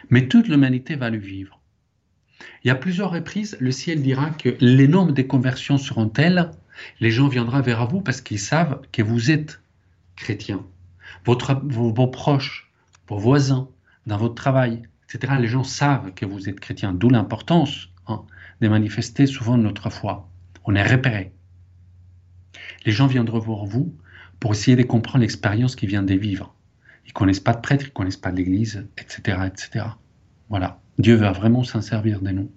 [0.10, 1.60] Mais toute l'humanité va le vivre.
[2.64, 6.52] Il y a plusieurs reprises, le ciel dira que les nombres des conversions seront tels,
[7.00, 9.62] les gens viendront vers vous parce qu'ils savent que vous êtes
[10.16, 10.66] chrétien.
[11.26, 12.69] Votre, vos, proches,
[13.10, 13.70] vos voisins,
[14.06, 18.24] dans votre travail, etc., les gens savent que vous êtes chrétien, d'où l'importance hein,
[18.62, 20.30] de manifester souvent notre foi.
[20.66, 21.34] On est repéré.
[22.86, 23.94] Les gens viendront voir vous
[24.40, 26.54] pour essayer de comprendre l'expérience qu'ils viennent de vivre.
[27.06, 29.86] Ils connaissent pas de prêtre, ils connaissent pas l'Église, etc., etc.
[30.50, 30.80] Voilà.
[31.00, 32.52] Dieu va vraiment s'en servir de nous.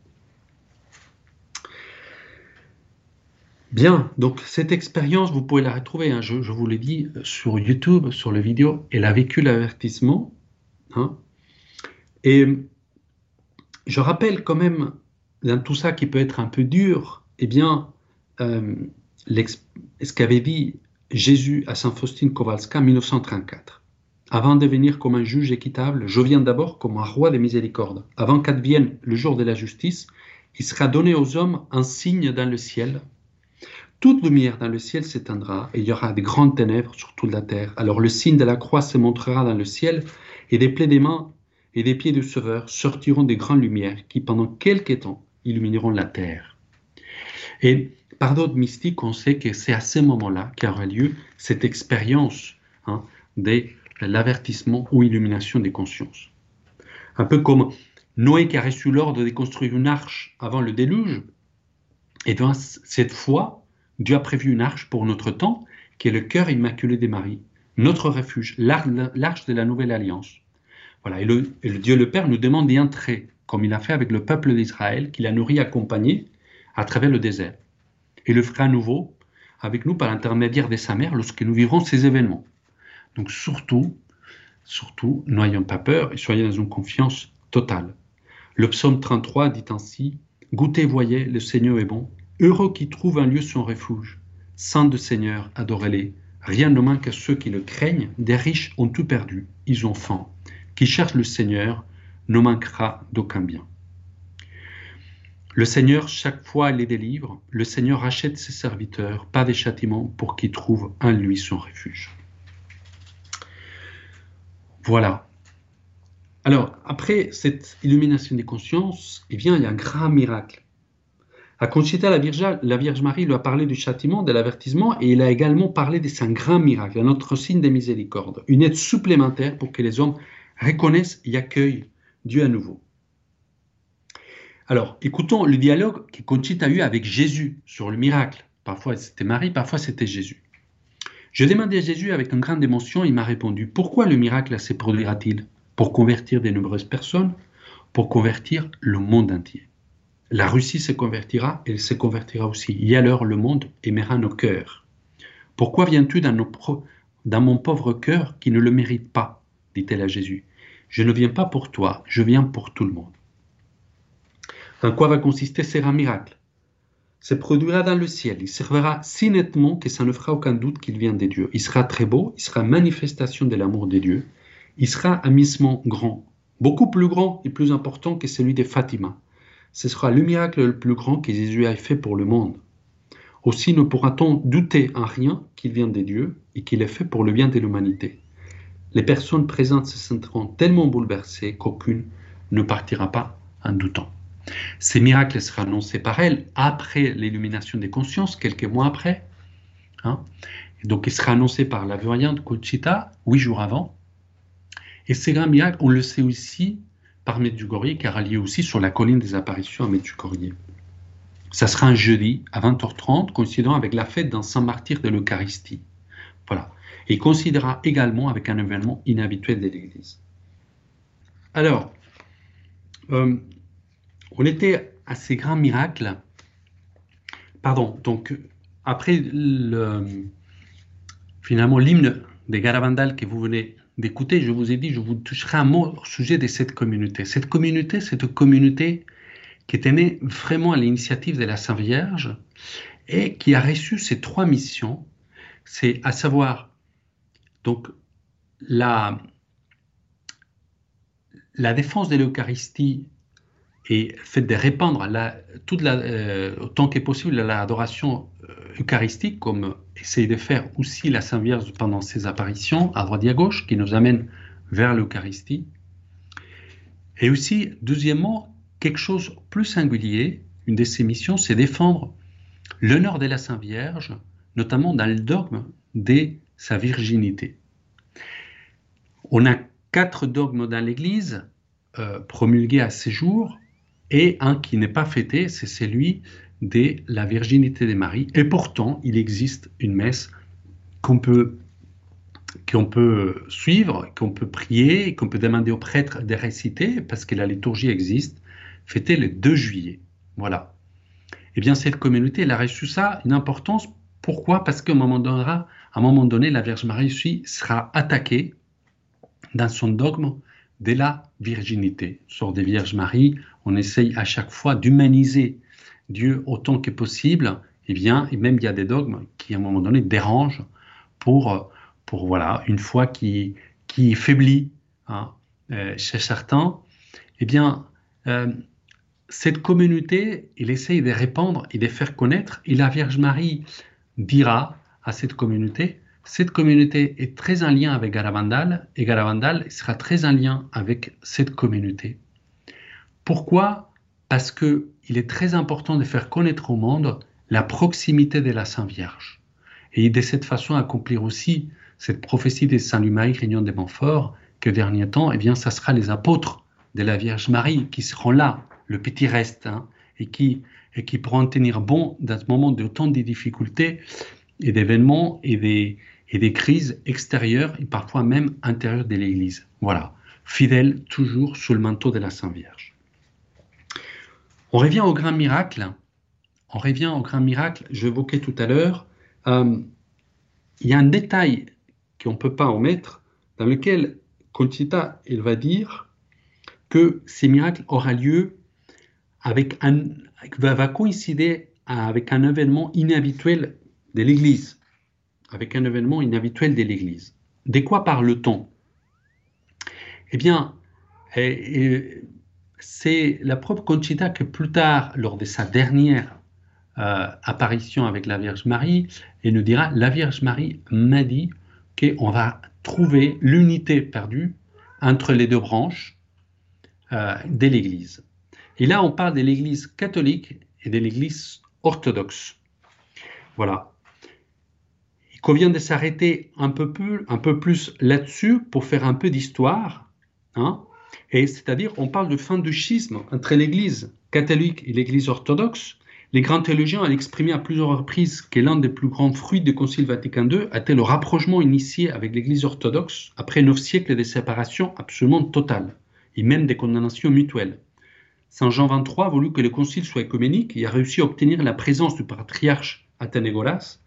[3.73, 8.11] Bien, donc cette expérience, vous pouvez la retrouver, hein, je, vous l'ai dit, sur YouTube,
[8.11, 8.87] sur la vidéo.
[8.91, 10.35] Elle a vécu l'avertissement.
[10.95, 11.17] Hein.
[12.25, 12.47] et
[13.87, 14.93] je rappelle quand même,
[15.43, 17.89] dans tout ça qui peut être un peu dur, eh bien,
[18.41, 18.75] euh,
[19.27, 20.77] ce qu'avait dit
[21.11, 23.83] Jésus à Saint Faustin Kowalska en 1934.
[24.31, 28.05] Avant de venir comme un juge équitable, je viens d'abord comme un roi de miséricorde.
[28.17, 30.07] Avant qu'advienne le jour de la justice,
[30.59, 33.03] il sera donné aux hommes un signe dans le ciel.
[34.01, 37.31] Toute lumière dans le ciel s'éteindra et il y aura de grandes ténèbres sur toute
[37.31, 37.73] la terre.
[37.77, 40.05] Alors le signe de la croix se montrera dans le ciel
[40.53, 41.33] et des plaies des mains
[41.75, 46.05] et des pieds du Sauveur sortiront des grandes lumières qui pendant quelque temps illumineront la
[46.05, 46.57] terre.
[47.63, 52.55] Et par d'autres mystiques, on sait que c'est à ce moment-là qu'aura lieu cette expérience
[52.87, 53.03] hein,
[53.39, 53.65] de
[54.01, 56.31] l'avertissement ou illumination des consciences.
[57.17, 57.71] Un peu comme
[58.19, 61.23] Noé qui a reçu l'ordre de construire une arche avant le déluge,
[62.27, 63.65] et bien cette fois,
[63.99, 65.65] Dieu a prévu une arche pour notre temps,
[65.99, 67.41] qui est le cœur immaculé des maris,
[67.77, 70.42] notre refuge, l'arche de la nouvelle alliance.
[71.03, 71.43] Voilà, et le,
[71.79, 75.11] Dieu le Père nous demande d'y entrer, comme il a fait avec le peuple d'Israël,
[75.11, 76.29] qu'il a nourri accompagné
[76.77, 77.55] à travers le désert
[78.27, 79.15] et le fera à nouveau
[79.61, 82.45] avec nous par l'intermédiaire de sa mère lorsque nous vivrons ces événements.
[83.15, 83.97] Donc surtout,
[84.65, 87.95] surtout, n'ayons pas peur et soyez dans une confiance totale.
[88.55, 90.19] Le psaume 33 dit ainsi
[90.53, 92.11] Goûtez, voyez, le Seigneur est bon.
[92.41, 94.21] Heureux qui trouve un lieu son refuge.
[94.57, 96.13] Saint de Seigneur, adorez-les.
[96.43, 98.11] Rien ne manque à ceux qui le craignent.
[98.19, 100.27] Des riches ont tout perdu, ils ont faim.
[100.75, 101.85] Qui cherche le Seigneur
[102.29, 103.67] ne manquera d'aucun bien.
[105.55, 107.43] Le Seigneur, chaque fois, les délivre.
[107.51, 112.11] Le Seigneur rachète ses serviteurs, pas des châtiments, pour qu'ils trouvent en lui son refuge.
[114.85, 115.29] Voilà.
[116.45, 120.65] Alors, après cette illumination des consciences, eh bien, il y a un grand miracle.
[121.61, 125.13] À Conchita, la Vierge, la Vierge Marie lui a parlé du châtiment, de l'avertissement, et
[125.13, 128.75] il a également parlé de un grand miracle, un autre signe de miséricorde, une aide
[128.75, 130.17] supplémentaire pour que les hommes
[130.63, 131.87] reconnaissent et accueillent
[132.25, 132.81] Dieu à nouveau.
[134.69, 138.45] Alors, écoutons le dialogue que Conchita a eu avec Jésus sur le miracle.
[138.65, 140.43] Parfois c'était Marie, parfois c'était Jésus.
[141.33, 144.73] Je demandais à Jésus avec une grande émotion, il m'a répondu Pourquoi le miracle se
[144.73, 145.47] produira-t-il?
[145.77, 147.33] Pour convertir de nombreuses personnes
[147.93, 149.67] Pour convertir le monde entier.
[150.31, 152.77] La Russie se convertira, elle se convertira aussi.
[152.81, 154.87] Et alors le monde aimera nos cœurs.
[155.57, 156.35] Pourquoi viens-tu dans,
[157.25, 159.43] dans mon pauvre cœur qui ne le mérite pas?
[159.75, 160.45] dit-elle à Jésus.
[160.93, 163.15] Je ne viens pas pour toi, je viens pour tout le monde.
[164.83, 166.37] En quoi va consister ce grand miracle?
[167.19, 170.79] Se produira dans le ciel, il servira si nettement que ça ne fera aucun doute
[170.81, 171.49] qu'il vient de Dieu.
[171.55, 174.27] Il sera très beau, il sera manifestation de l'amour de Dieu,
[174.77, 176.27] il sera amissement grand,
[176.61, 179.19] beaucoup plus grand et plus important que celui de Fatima.
[179.73, 182.57] Ce sera le miracle le plus grand que Jésus ait fait pour le monde.
[183.45, 187.25] Aussi ne pourra-t-on douter en rien qu'il vient de Dieu et qu'il est fait pour
[187.25, 188.22] le bien de l'humanité.
[188.95, 192.05] Les personnes présentes se sentiront tellement bouleversées qu'aucune
[192.51, 194.11] ne partira pas en doutant.
[194.79, 199.25] Ces miracles seront annoncés par elle après l'illumination des consciences, quelques mois après.
[200.05, 200.21] Hein.
[200.85, 203.95] donc, il sera annoncé par la voyante Conchita, huit jours avant.
[205.07, 206.81] Et ces grands miracles, on le sait aussi
[207.25, 210.53] par Medjugorje, car elle est aussi sur la colline des apparitions à Medjugorje.
[211.53, 215.81] Ça sera un jeudi à 20h30, coïncidant avec la fête d'un saint martyr de l'Eucharistie.
[216.49, 216.71] Voilà.
[217.09, 220.21] Et il considérera également avec un événement inhabituel de l'Église.
[221.55, 221.93] Alors,
[223.11, 223.37] euh,
[224.33, 226.17] on était à ces grands miracles.
[227.61, 228.35] Pardon, donc
[228.85, 230.29] après le,
[231.43, 235.59] finalement l'hymne des Garavandal que vous venez d'écouter, je vous ai dit, je vous toucherai
[235.59, 237.25] un mot au sujet de cette communauté.
[237.25, 239.05] Cette communauté, c'est une communauté
[239.67, 242.37] qui était née vraiment à l'initiative de la Sainte Vierge
[243.09, 245.05] et qui a reçu ces trois missions,
[245.65, 246.72] c'est à savoir
[247.65, 247.89] Donc,
[248.61, 249.19] la,
[251.57, 253.07] défense de l'Eucharistie
[253.89, 260.69] est faite de répandre euh, autant que possible l'adoration euh, eucharistique, comme essaye de faire
[260.79, 264.29] aussi la Sainte Vierge pendant ses apparitions à droite et à gauche, qui nous amène
[264.71, 265.67] vers l'Eucharistie.
[267.19, 272.15] Et aussi, deuxièmement, quelque chose plus singulier, une de ses missions, c'est défendre
[272.81, 274.17] l'honneur de la Sainte Vierge,
[274.57, 277.57] notamment dans le dogme de sa virginité.
[279.31, 279.59] On a
[279.93, 281.45] quatre dogmes dans l'Église
[281.99, 283.59] euh, promulgués à ces jours,
[284.11, 286.23] et un qui n'est pas fêté, c'est celui
[286.61, 288.29] de la virginité de Marie.
[288.35, 290.31] Et pourtant, il existe une messe
[291.01, 291.59] qu'on peut,
[292.91, 297.47] peut suivre, qu'on peut prier, qu'on peut demander au prêtre de réciter, parce que la
[297.47, 298.41] liturgie existe,
[298.87, 300.01] fêtée le 2 juillet.
[300.37, 300.75] Voilà.
[301.57, 303.89] Eh bien, cette communauté, elle a reçu ça, une importance.
[304.23, 304.65] Pourquoi?
[304.65, 305.45] Parce qu'à un moment donné,
[305.95, 308.55] un moment donné, la Vierge Marie sera attaquée
[309.55, 310.39] dans son dogme
[310.81, 312.21] de la virginité.
[312.29, 315.59] Sort des Vierges Marie, on essaye à chaque fois d'humaniser
[316.09, 317.61] Dieu autant que possible.
[317.89, 320.01] Et eh bien, et même il y a des dogmes qui à un moment donné
[320.01, 320.65] dérangent
[321.19, 321.71] pour,
[322.07, 323.55] pour voilà, une foi qui,
[323.89, 324.71] qui faiblit
[325.09, 325.33] hein,
[325.73, 326.79] euh, chez certains.
[327.41, 327.87] Eh bien,
[328.29, 328.53] euh,
[329.29, 333.65] cette communauté, il essaye de répandre et de faire connaître, et la Vierge Marie
[334.19, 339.95] dira à cette communauté, cette communauté est très en lien avec Garavandal, et Garavandal sera
[339.95, 342.19] très en lien avec cette communauté.
[343.25, 343.93] Pourquoi?
[344.29, 347.19] Parce que il est très important de faire connaître au monde
[347.51, 349.41] la proximité de la Sainte Vierge,
[349.93, 354.71] et de cette façon accomplir aussi cette prophétie de Saint Louis-Marie Grignon de Montfort, que
[354.71, 358.65] dernier temps, eh bien, ça sera les apôtres de la Vierge Marie qui seront là.
[358.87, 359.87] Le petit reste, hein,
[360.19, 360.63] et, qui,
[360.95, 364.01] et qui pourront tenir bon dans ce moment de tant de difficultés
[364.61, 369.67] et d'événements et des, et des crises extérieures et parfois même intérieures de l'Église.
[369.81, 372.95] Voilà, fidèle toujours sous le manteau de la Sainte Vierge.
[374.73, 375.93] On revient au grand miracle.
[376.75, 379.07] On revient au grand miracle, je évoquais tout à l'heure.
[379.47, 379.79] Euh,
[380.81, 381.67] il y a un détail
[382.23, 383.23] qu'on ne peut pas omettre,
[383.59, 384.19] dans lequel
[384.53, 386.09] Conchita, elle va dire
[386.89, 388.57] que ces miracles aura lieu
[389.43, 390.05] avec un,
[390.59, 393.77] va, coïncider avec un événement inhabituel
[394.15, 394.79] de l'Église.
[395.51, 397.35] Avec un événement inhabituel de l'Église.
[397.67, 398.69] De quoi parle-t-on?
[400.33, 400.75] Eh bien,
[402.79, 406.39] c'est la propre Conchita que plus tard, lors de sa dernière
[406.99, 409.09] euh, apparition avec la Vierge Marie,
[409.45, 411.51] elle nous dira, la Vierge Marie m'a dit
[411.99, 414.55] qu'on va trouver l'unité perdue
[415.01, 416.19] entre les deux branches
[417.13, 418.25] euh, de l'Église.
[418.83, 422.57] Et là, on parle de l'Église catholique et de l'Église orthodoxe.
[423.57, 423.93] Voilà.
[425.33, 430.11] Il convient de s'arrêter un peu plus, là-dessus pour faire un peu d'histoire.
[430.57, 430.83] Hein.
[431.31, 435.99] Et c'est-à-dire, on parle de fin du schisme entre l'Église catholique et l'Église orthodoxe.
[436.33, 439.77] Les grands théologiens ont exprimé à plusieurs reprises que l'un des plus grands fruits du
[439.77, 444.93] Concile Vatican II était le rapprochement initié avec l'Église orthodoxe après neuf siècles de séparation
[444.97, 445.95] absolument totale
[446.35, 447.79] et même des condamnations mutuelles.
[448.55, 451.63] Saint Jean XXIII a voulu que le concile soit écuménique et a réussi à obtenir
[451.63, 453.99] la présence du patriarche Athénégoras.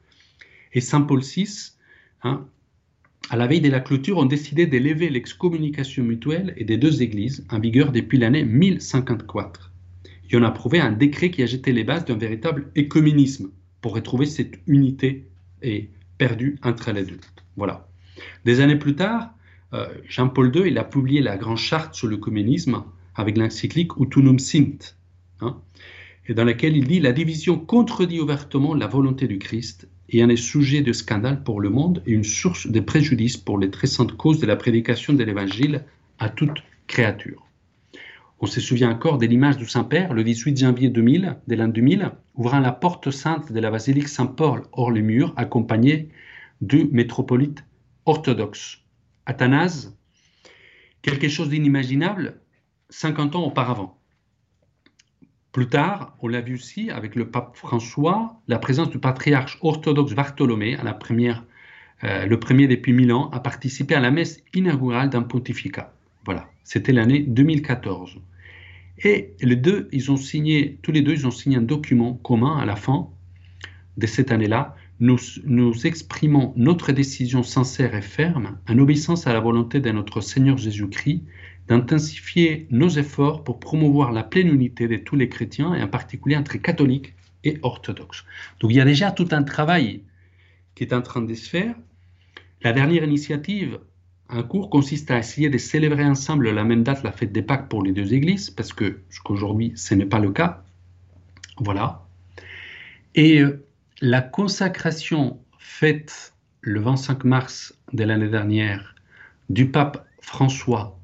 [0.72, 1.72] Et Saint Paul VI,
[2.22, 2.46] hein,
[3.32, 7.44] à la veille de la clôture, ont décidé d'élever l'excommunication mutuelle et des deux églises
[7.50, 9.72] en vigueur depuis l'année 1054.
[10.30, 13.50] Il en a approuvé un décret qui a jeté les bases d'un véritable écuménisme
[13.82, 15.28] pour retrouver cette unité
[15.64, 17.20] et perdue entre les deux.
[17.56, 17.88] Voilà.
[18.46, 19.34] Des années plus tard,
[19.74, 22.84] euh, Jean-Paul II a publié la grande charte sur l'œcuménisme
[23.16, 24.96] avec l'encyclique Utunum Sint,
[25.42, 25.58] hein,
[26.28, 30.30] et dans laquelle il dit la division contredit ouvertement la volonté du Christ et en
[30.30, 33.88] est sujet de scandale pour le monde et une source de préjudice pour les très
[33.88, 35.84] saintes causes de la prédication de l'Évangile
[36.20, 37.46] à toute créature.
[38.40, 42.12] On se souvient encore de l'image du Saint-Père le 18 janvier 2000, de l'an 2000,
[42.36, 46.10] ouvrant la porte sainte de la basilique Saint-Paul hors les murs, accompagné
[46.62, 47.64] du métropolite
[48.06, 48.80] orthodoxe.
[49.26, 49.98] Athanase,
[51.02, 52.40] quelque chose d'inimaginable,
[52.90, 53.98] 50 ans auparavant.
[55.52, 60.14] Plus tard, on l'a vu aussi avec le pape François, la présence du patriarche orthodoxe
[60.14, 61.46] Bartholomé, à la première,
[62.04, 65.94] euh, le premier depuis mille ans, a participé à la messe inaugurale d'un pontificat.
[66.26, 68.20] Voilà, c'était l'année 2014.
[69.04, 72.58] Et les deux, ils ont signé, tous les deux, ils ont signé un document commun
[72.58, 73.10] à la fin
[73.98, 74.76] de cette année-là.
[75.00, 80.22] Nous, nous exprimons notre décision sincère et ferme en obéissance à la volonté de notre
[80.22, 81.24] Seigneur Jésus-Christ
[81.68, 86.38] d'intensifier nos efforts pour promouvoir la pleine unité de tous les chrétiens, et en particulier
[86.38, 88.26] entre catholiques et orthodoxes.
[88.60, 90.04] Donc il y a déjà tout un travail
[90.76, 91.76] qui est en train de se faire.
[92.62, 93.80] La dernière initiative,
[94.30, 97.70] un cours, consiste à essayer de célébrer ensemble la même date, la fête des Pâques
[97.70, 100.64] pour les deux églises, parce que jusqu'aujourd'hui, ce n'est pas le cas.
[101.58, 102.06] Voilà.
[103.14, 103.64] Et euh,
[104.02, 108.96] la consacration faite le 25 mars de l'année dernière
[109.50, 111.00] du pape François,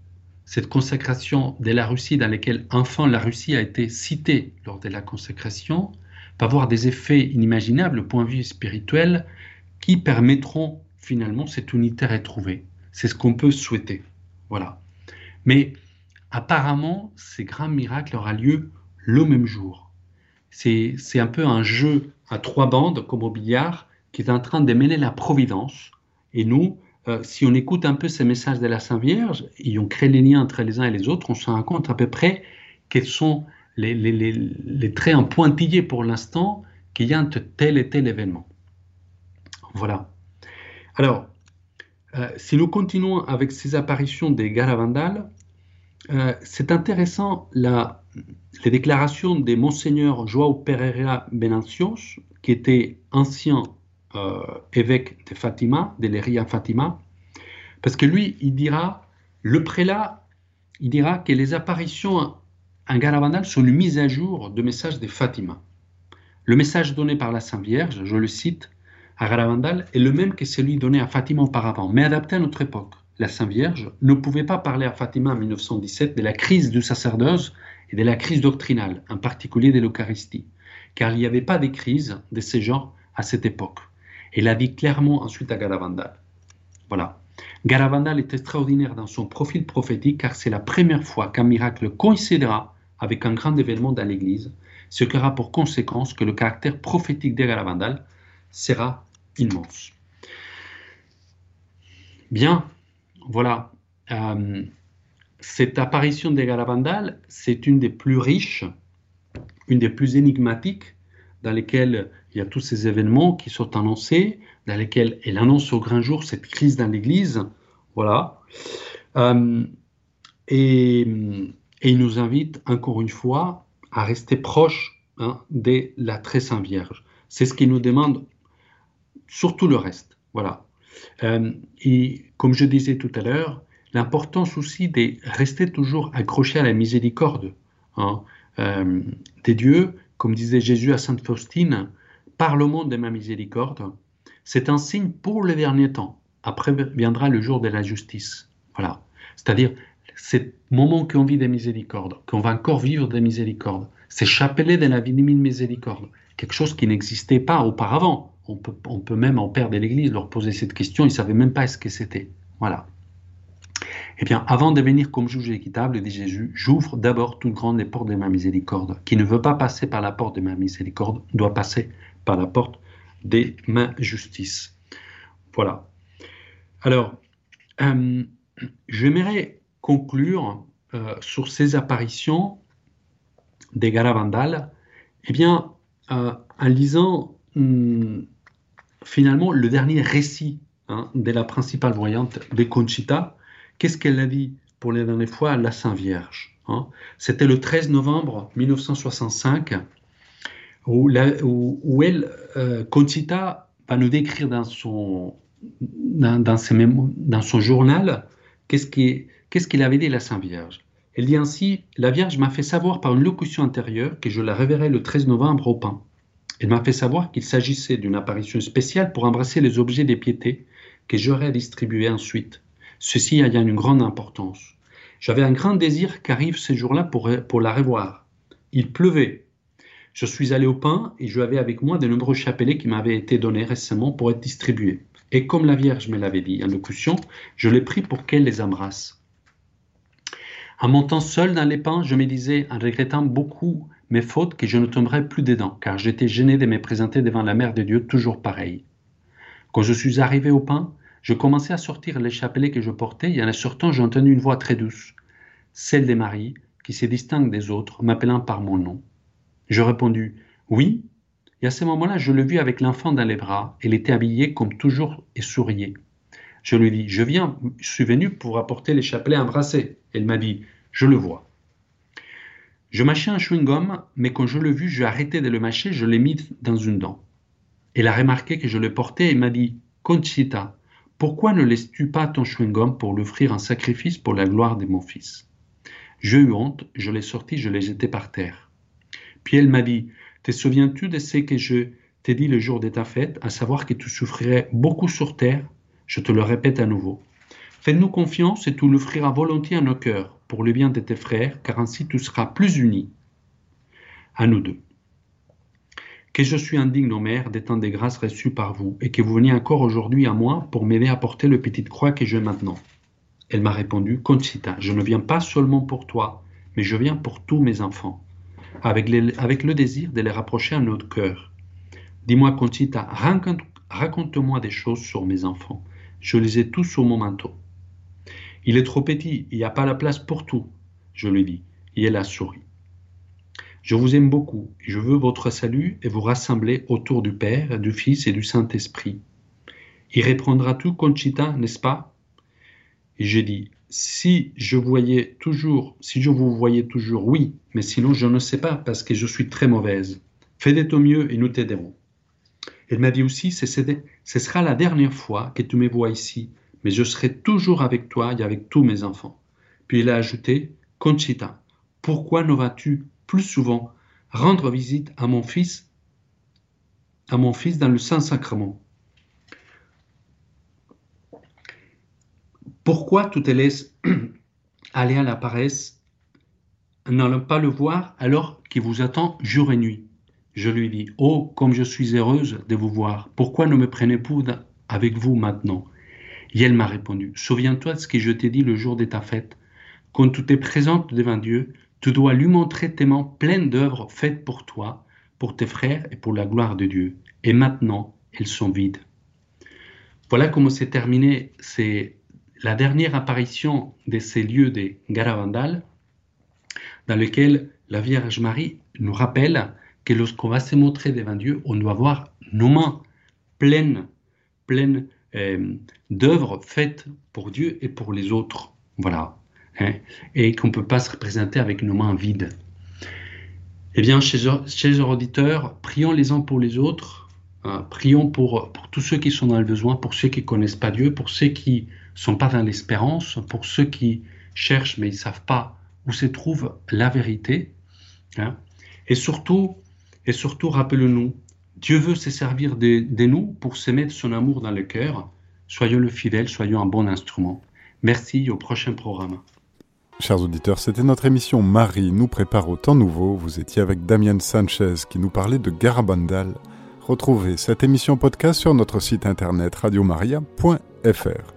[0.51, 4.89] cette consacration de la Russie dans laquelle enfin la Russie a été citée lors de
[4.89, 5.93] la consacration,
[6.41, 9.25] va avoir des effets inimaginables au point de vue spirituel
[9.79, 12.65] qui permettront finalement cette unité retrouvée.
[12.91, 14.03] C'est ce qu'on peut souhaiter.
[14.49, 14.81] Voilà.
[15.45, 15.71] Mais
[16.31, 19.89] apparemment, ces grands miracles aura lieu le même jour.
[20.49, 24.59] C'est un peu un jeu à trois bandes, comme au billard, qui est en train
[24.59, 25.91] de mêler la providence.
[26.33, 29.79] Et nous, euh, si on écoute un peu ces messages de la Sainte Vierge, et
[29.79, 31.95] on crée les liens entre les uns et les autres, on se rend compte à
[31.95, 32.43] peu près
[32.89, 33.45] quels sont
[33.77, 38.47] les, traits en pointillés pour l'instant qu'il y a entre tel et tel événement.
[39.73, 40.11] Voilà.
[40.95, 41.25] Alors,
[42.17, 45.29] euh, si nous continuons avec ces apparitions des Garavandales,
[46.11, 48.03] euh, c'est intéressant la,
[48.63, 53.63] les déclarations de Monseigneur Joao Pereira Benancios, qui était ancien
[54.74, 57.00] évêque de Fatima, de l'Eria Fatima,
[57.82, 59.08] parce que lui, il dira,
[59.41, 60.28] le prélat,
[60.80, 62.36] il dira que les apparitions
[62.88, 65.62] en Garavandal sont une mise à jour de messages de Fatima.
[66.45, 68.71] Le message donné par la Sainte Vierge, je le cite,
[69.17, 72.62] à Garavandal est le même que celui donné à Fatima auparavant, mais adapté à notre
[72.62, 72.93] époque.
[73.19, 76.82] La Sainte Vierge ne pouvait pas parler à Fatima en 1917 de la crise du
[76.82, 77.54] sacerdoce
[77.91, 80.45] et de la crise doctrinale, en particulier de l'Eucharistie,
[80.95, 83.80] car il n'y avait pas de crise de ce genre à cette époque.
[84.33, 86.13] Elle a dit clairement ensuite à Garavandal.
[86.89, 87.19] Voilà.
[87.65, 92.75] Garavandal est extraordinaire dans son profil prophétique car c'est la première fois qu'un miracle coïncidera
[92.99, 94.51] avec un grand événement dans l'Église,
[94.89, 98.05] ce qui aura pour conséquence que le caractère prophétique de Garavandal
[98.51, 99.05] sera
[99.37, 99.91] immense.
[102.29, 102.65] Bien,
[103.27, 103.71] voilà.
[104.11, 104.63] Euh,
[105.39, 108.63] cette apparition de Garavandal, c'est une des plus riches,
[109.67, 110.95] une des plus énigmatiques,
[111.43, 115.73] dans lesquelles il y a tous ces événements qui sont annoncés, dans lesquels elle annonce
[115.73, 117.43] au grand jour cette crise dans l'Église.
[117.95, 118.39] Voilà.
[119.17, 119.65] Euh,
[120.47, 121.01] et,
[121.83, 127.03] il nous invite encore une fois à rester proche hein, de la très Sainte Vierge.
[127.27, 128.23] C'est ce qu'il nous demande
[129.27, 130.17] sur tout le reste.
[130.33, 130.63] Voilà.
[131.23, 131.51] Euh,
[131.83, 133.63] et comme je disais tout à l'heure,
[133.93, 137.53] l'importance aussi de rester toujours accroché à la miséricorde
[137.97, 138.21] hein,
[138.59, 139.01] euh,
[139.43, 141.89] des dieux, comme disait Jésus à Sainte Faustine,
[142.41, 143.91] par le monde de ma miséricorde,
[144.43, 146.19] c'est un signe pour le dernier temps.
[146.41, 148.49] Après viendra le jour de la justice.
[148.73, 149.04] Voilà.
[149.36, 149.73] C'est-à-dire,
[150.15, 150.38] ce
[150.71, 155.01] moment qu'on vit des miséricordes, qu'on va encore vivre des miséricordes, c'est chapelet de la
[155.01, 158.34] divine miséricorde, quelque chose qui n'existait pas auparavant.
[158.47, 161.54] On peut, même en père de l'Église leur poser cette question, ils ne savaient même
[161.54, 162.32] pas ce que c'était.
[162.60, 162.88] Voilà.
[164.17, 167.86] Eh bien, avant de venir comme juge équitable, dit Jésus, j'ouvre d'abord toutes grandes les
[167.86, 168.99] portes de ma miséricorde.
[169.06, 171.89] Qui ne veut pas passer par la porte de ma miséricorde doit passer
[172.25, 172.79] par la porte
[173.23, 174.77] de ma justice.
[175.53, 175.89] Voilà.
[176.81, 177.15] Alors,
[177.81, 178.23] euh,
[178.88, 182.60] j'aimerais conclure euh, sur ces apparitions
[183.73, 184.71] des Garavandal,
[185.25, 185.71] eh bien,
[186.12, 188.25] euh, en lisant hum,
[189.03, 193.38] finalement le dernier récit hein, de la principale voyante de Conchita.
[193.77, 196.88] Qu'est-ce qu'elle a dit pour les dernières fois à la Sainte Vierge hein?
[197.17, 199.73] C'était le 13 novembre 1965
[200.85, 201.09] où,
[202.03, 202.83] elle, euh,
[203.87, 205.35] va nous décrire dans son,
[205.81, 208.25] dans, dans son journal
[208.67, 210.81] qu'est-ce qu'il avait dit la Sainte Vierge.
[211.13, 214.55] Elle dit ainsi La Vierge m'a fait savoir par une locution intérieure que je la
[214.55, 216.01] reverrai le 13 novembre au pain.
[216.59, 220.65] Elle m'a fait savoir qu'il s'agissait d'une apparition spéciale pour embrasser les objets des piétés
[221.07, 222.61] que j'aurais à distribuer ensuite.
[222.99, 224.75] Ceci ayant une grande importance.
[225.19, 228.25] J'avais un grand désir qu'arrive ce jour-là pour, pour la revoir.
[228.71, 229.45] Il pleuvait,
[230.13, 233.38] je suis allé au pain et j'avais avec moi de nombreux chapelets qui m'avaient été
[233.38, 235.05] donnés récemment pour être distribués.
[235.32, 237.16] Et comme la Vierge me l'avait dit en locution,
[237.55, 239.22] je les pris pour qu'elle les embrasse.
[240.80, 244.68] En montant seul dans les pains, je me disais, en regrettant beaucoup mes fautes, que
[244.68, 247.84] je ne tomberais plus dedans, car j'étais gêné de me présenter devant la Mère de
[247.84, 248.84] Dieu toujours pareil.
[249.72, 253.32] Quand je suis arrivé au pain, je commençais à sortir les chapelets que je portais,
[253.32, 255.14] et en les sortant, j'ai entendu une voix très douce,
[255.72, 259.01] celle de Marie, qui se distingue des autres, m'appelant par mon nom.
[259.72, 260.34] Je répondis
[260.69, 261.05] Oui.
[261.61, 263.78] Et à ce moment-là, je le vis avec l'enfant dans les bras.
[263.82, 265.93] Elle était habillée comme toujours et souriait.
[266.61, 269.97] Je lui dis Je viens, je suis venu pour apporter les chapelets embrassés.
[270.13, 271.49] Elle m'a dit Je le vois.
[272.89, 276.05] Je mâchais un chewing-gum, mais quand je l'ai vu, j'ai arrêté de le mâcher, je
[276.05, 277.24] l'ai mis dans une dent.
[277.93, 280.78] Elle a remarqué que je le portais et m'a dit Conchita,
[281.17, 284.99] Pourquoi ne laisses-tu pas ton chewing-gum pour l'offrir un sacrifice pour la gloire de mon
[284.99, 285.47] fils?
[286.19, 288.70] J'ai eu honte, je l'ai sorti, je l'ai jeté par terre.
[289.43, 290.07] Puis elle m'a dit
[290.43, 291.89] Te souviens-tu de ce que je
[292.23, 295.65] t'ai dit le jour de ta fête, à savoir que tu souffrirais beaucoup sur terre?
[296.07, 297.21] Je te le répète à nouveau.
[297.81, 301.61] Fais-nous confiance et tu l'offriras volontiers à nos cœurs, pour le bien de tes frères,
[301.63, 303.09] car ainsi tu seras plus unis
[304.35, 304.79] à nous deux
[306.33, 309.21] que je suis indigne, ô mère, des temps des grâces reçues par vous, et que
[309.21, 312.39] vous veniez encore aujourd'hui à moi pour m'aider à porter le petite croix que j'ai
[312.39, 312.77] maintenant.
[313.49, 316.43] Elle m'a répondu, Conchita, je ne viens pas seulement pour toi,
[316.77, 318.23] mais je viens pour tous mes enfants,
[318.82, 321.51] avec, le désir de les rapprocher à notre cœur.
[322.28, 323.07] Dis-moi, Conchita,
[323.89, 325.84] raconte-moi des choses sur mes enfants.
[326.19, 327.55] Je les ai tous sur mon manteau.
[328.65, 330.67] Il est trop petit, il n'y a pas la place pour tout,
[331.13, 331.63] je lui dis,
[331.95, 332.59] et elle a souri.
[333.82, 337.80] Je vous aime beaucoup, et je veux votre salut et vous rassembler autour du Père,
[337.80, 339.19] du Fils et du Saint-Esprit.
[340.13, 342.15] Y répondras-tu, Conchita, n'est-ce pas?
[343.17, 348.13] Et j'ai dit, si je voyais toujours, si je vous voyais toujours, oui, mais sinon
[348.13, 350.21] je ne sais pas, parce que je suis très mauvaise.
[350.57, 351.93] Fais de ton mieux et nous t'aiderons.
[352.87, 356.51] Elle m'a dit aussi, ce sera la dernière fois que tu me vois ici,
[356.83, 359.41] mais je serai toujours avec toi et avec tous mes enfants.
[359.87, 361.61] Puis elle a ajouté, Conchita,
[362.01, 363.91] pourquoi ne vas-tu plus souvent
[364.29, 365.89] rendre visite à mon fils,
[367.29, 368.81] à mon fils dans le Saint-Sacrement?
[372.84, 373.95] Pourquoi tu te laisses
[374.93, 376.01] aller à la paresse,
[377.07, 380.07] n'allant pas le voir alors qu'il vous attend jour et nuit?
[380.53, 384.43] Je lui dis, Oh, comme je suis heureuse de vous voir, pourquoi ne me prenez-vous
[384.89, 385.86] avec vous maintenant?
[386.53, 389.21] Et elle m'a répondu, Souviens-toi de ce que je t'ai dit le jour de ta
[389.21, 389.57] fête.
[390.11, 394.43] Quand tu t'es présente devant Dieu, tu dois lui montrer tes mains pleines d'œuvres faites
[394.43, 395.05] pour toi,
[395.38, 397.17] pour tes frères et pour la gloire de Dieu.
[397.43, 398.97] Et maintenant, elles sont vides.
[400.29, 402.17] Voilà comment s'est terminée c'est
[402.64, 405.84] la dernière apparition de ces lieux des Garavandal,
[407.07, 409.74] dans lesquels la Vierge Marie nous rappelle
[410.05, 413.01] que lorsqu'on va se montrer devant Dieu, on doit avoir nos mains
[413.59, 414.07] pleines,
[414.68, 415.76] pleines euh,
[416.09, 418.74] d'œuvres faites pour Dieu et pour les autres.
[418.97, 419.38] Voilà.
[419.80, 419.93] Hein,
[420.36, 422.49] et qu'on ne peut pas se représenter avec nos mains vides.
[423.95, 427.30] Eh bien, chers, chers auditeurs, prions les uns pour les autres,
[427.89, 430.91] prions pour, pour, tous ceux qui sont dans le besoin, pour ceux qui connaissent pas
[430.91, 435.41] Dieu, pour ceux qui sont pas dans l'espérance, pour ceux qui cherchent mais ils savent
[435.45, 437.74] pas où se trouve la vérité.
[438.38, 438.55] Hein.
[439.07, 439.76] Et surtout,
[440.26, 441.36] et surtout rappelons-nous,
[441.78, 445.30] Dieu veut se servir de, de nous pour se mettre son amour dans le cœur.
[445.68, 447.62] Soyons le fidèle, soyons un bon instrument.
[448.03, 449.39] Merci, au prochain programme.
[450.20, 453.36] Chers auditeurs, c'était notre émission Marie nous prépare au temps nouveau.
[453.36, 456.53] Vous étiez avec Damien Sanchez qui nous parlait de Garabandal.
[457.08, 461.54] Retrouvez cette émission podcast sur notre site internet radiomaria.fr.